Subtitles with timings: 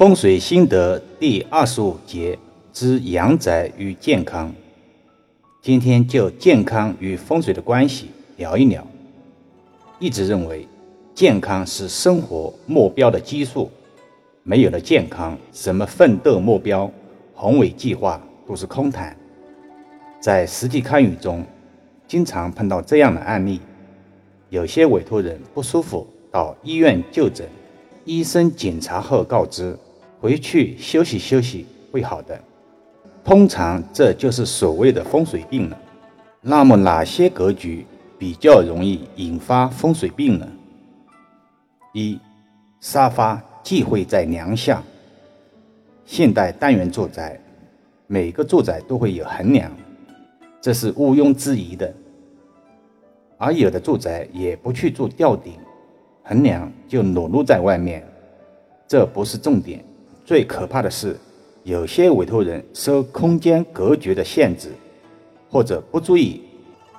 [0.00, 2.38] 风水心得第二十五节
[2.72, 4.50] 之阳宅与健康。
[5.60, 8.08] 今天就健康与风水的关系
[8.38, 8.82] 聊一聊。
[9.98, 10.66] 一直认为，
[11.14, 13.70] 健康是生活目标的基数，
[14.42, 16.90] 没有了健康，什么奋斗目标、
[17.34, 19.14] 宏伟计划都是空谈。
[20.18, 21.44] 在实际看舆中，
[22.08, 23.60] 经常碰到这样的案例：
[24.48, 27.46] 有些委托人不舒服，到医院就诊。
[28.06, 29.76] 医生检查后告知，
[30.20, 32.38] 回去休息休息会好的。
[33.24, 35.78] 通常这就是所谓的风水病了。
[36.40, 37.84] 那么哪些格局
[38.18, 40.48] 比较容易引发风水病呢？
[41.92, 42.18] 一、
[42.80, 44.82] 沙发忌讳在梁下。
[46.06, 47.38] 现代单元住宅，
[48.06, 49.70] 每个住宅都会有横梁，
[50.60, 51.92] 这是毋庸置疑的。
[53.38, 55.54] 而有的住宅也不去做吊顶。
[56.22, 58.06] 横梁就裸露在外面，
[58.88, 59.84] 这不是重点。
[60.30, 61.16] 最可怕的是，
[61.64, 64.70] 有些委托人受空间格局的限制，
[65.48, 66.42] 或者不注意，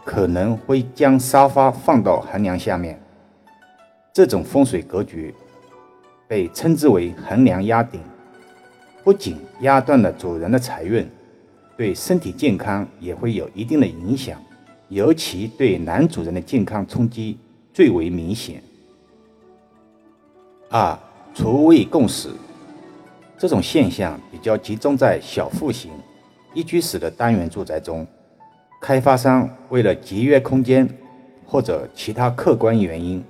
[0.03, 3.01] 可能会将沙发放到横梁下面。
[4.11, 5.33] 这种风水格局
[6.27, 8.01] 被称之为“横梁压顶”，
[9.01, 11.09] 不仅压断了主人的财运，
[11.77, 14.37] 对身体健康也会有一定的影响，
[14.89, 17.37] 尤其对男主人的健康冲击
[17.73, 18.61] 最为明显。
[20.67, 20.99] 二、
[21.33, 22.27] 厨卫共识，
[23.41, 25.89] 这种现象比较集中在小户型
[26.53, 28.05] 一居室的单元住宅中。
[28.79, 30.87] 开发商为了节约空间，
[31.47, 33.23] 或者其他客观原因，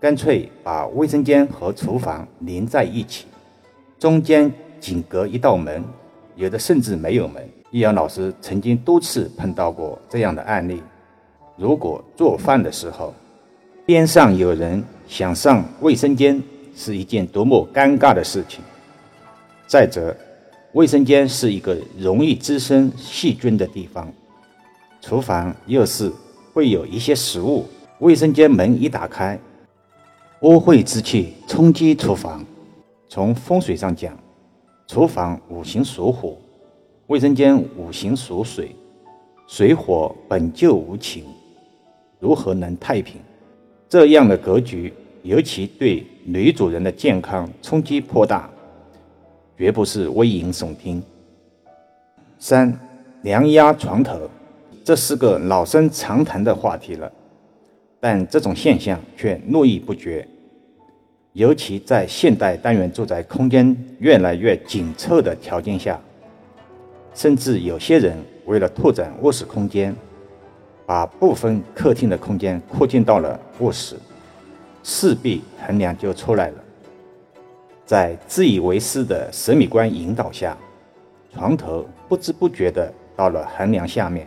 [0.00, 3.26] 干脆把卫生间和厨房连在一起，
[4.00, 5.80] 中间仅隔一道门，
[6.34, 7.48] 有的甚至没有门。
[7.70, 10.82] 易阳老师曾经多次碰到过这样的案例。
[11.54, 13.14] 如果做饭的时候，
[13.84, 16.42] 边上有人想上卫生间，
[16.74, 18.60] 是一件多么尴尬的事情！
[19.66, 20.16] 再者，
[20.72, 24.12] 卫生间是一个容易滋生细菌的地方，
[25.00, 26.10] 厨房又是
[26.52, 27.66] 会有一些食物。
[27.98, 29.38] 卫生间门一打开，
[30.42, 32.44] 污秽之气冲击厨房。
[33.08, 34.16] 从风水上讲，
[34.86, 36.36] 厨房五行属火，
[37.08, 38.76] 卫生间五行属水，
[39.48, 41.24] 水火本就无情，
[42.20, 43.16] 如何能太平？
[43.88, 44.92] 这样的格局。
[45.22, 48.48] 尤其对女主人的健康冲击颇大，
[49.56, 51.02] 绝不是危言耸听。
[52.38, 52.78] 三，
[53.22, 54.28] 梁压床头，
[54.84, 57.10] 这是个老生常谈的话题了，
[57.98, 60.26] 但这种现象却络绎不绝。
[61.32, 66.00] 尤其在现代单元住宅空间越来越紧凑的条件下，
[67.14, 69.94] 甚至有些人为了拓展卧室空间，
[70.86, 73.96] 把部分客厅的空间扩建到了卧室。
[74.82, 76.64] 势必横梁就出来了。
[77.86, 80.58] 在自以为是的审美观引导下，
[81.32, 84.26] 床头不知不觉地到了横梁下面。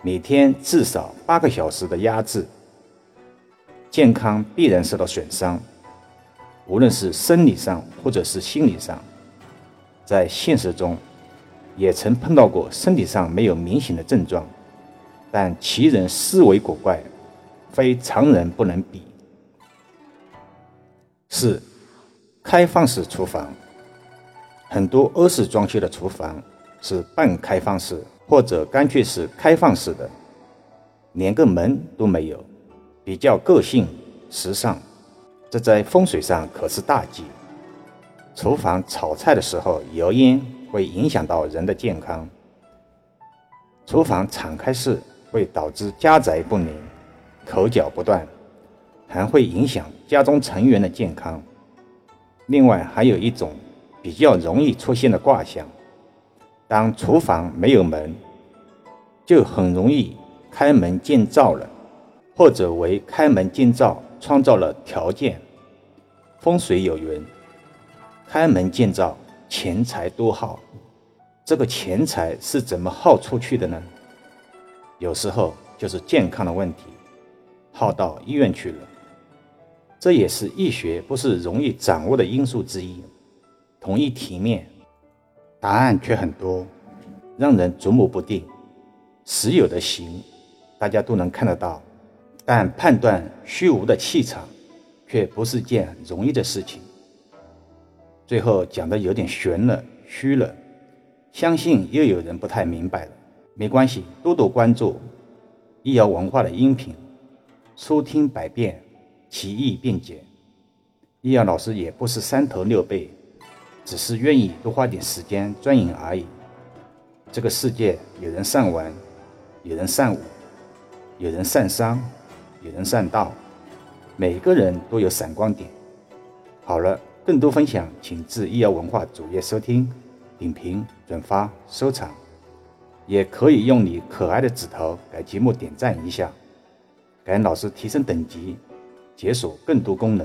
[0.00, 2.46] 每天至少八个小时的压制，
[3.90, 5.60] 健康必然受到损伤，
[6.66, 8.98] 无论是生理上或者是心理上。
[10.06, 10.96] 在现实中，
[11.76, 14.46] 也曾碰到过身体上没有明显的症状，
[15.30, 16.98] 但其人思维古怪，
[17.70, 19.02] 非常人不能比。
[21.28, 21.62] 四，
[22.48, 23.52] 开放式厨房，
[24.70, 26.42] 很多欧式装修的厨房
[26.80, 30.08] 是半开放式，或者干脆是开放式的，
[31.12, 32.42] 连个门都没有，
[33.04, 33.86] 比较个性
[34.30, 34.78] 时尚，
[35.50, 37.24] 这在风水上可是大忌。
[38.34, 40.40] 厨房炒菜的时候油烟
[40.72, 42.26] 会影响到人的健康，
[43.84, 44.98] 厨房敞开式
[45.30, 46.74] 会导致家宅不宁，
[47.44, 48.26] 口角不断。
[49.06, 51.42] 还会影响家中成员的健康。
[52.48, 53.52] 另外，还有一种
[54.02, 55.66] 比较容易出现的卦象：
[56.66, 58.14] 当厨房没有门，
[59.24, 60.16] 就很容易
[60.50, 61.68] 开门见灶了，
[62.34, 65.40] 或者为开门见灶创造了条件。
[66.40, 67.22] 风水有云
[68.26, 69.16] ：“开门见灶，
[69.48, 70.58] 钱财多耗。”
[71.44, 73.82] 这个钱财是怎么耗出去的呢？
[74.98, 76.84] 有时候就是健康的问题，
[77.72, 78.78] 耗到医院去了。
[80.00, 83.02] 这也是易学不是容易掌握的因素之一。
[83.80, 84.66] 同一题面，
[85.58, 86.66] 答案却很多，
[87.36, 88.44] 让人琢磨不定。
[89.24, 90.22] 实有的形，
[90.78, 91.82] 大家都能看得到，
[92.44, 94.48] 但判断虚无的气场，
[95.06, 96.80] 却不是件容易的事情。
[98.26, 100.54] 最后讲的有点悬了、虚了，
[101.32, 103.12] 相信又有人不太明白了。
[103.54, 105.00] 没关系，多多关注
[105.82, 106.94] 医疗文化的音频，
[107.74, 108.80] 收听百遍。
[109.30, 110.24] 其义并解，
[111.20, 113.10] 易阳老师也不是三头六臂，
[113.84, 116.24] 只是愿意多花点时间钻研而已。
[117.30, 118.92] 这个世界有人善文，
[119.62, 120.18] 有人善武，
[121.18, 122.02] 有人善商，
[122.62, 123.32] 有人善道，
[124.16, 125.68] 每个人都有闪光点。
[126.64, 129.90] 好了，更多分享请至易瑶文化主页收听、
[130.38, 132.10] 点评、转发、收藏，
[133.06, 136.32] 也可以用你可爱的指头给节目点赞一下，
[137.24, 138.56] 给老师提升等级，
[139.18, 140.24] 解锁更多功能。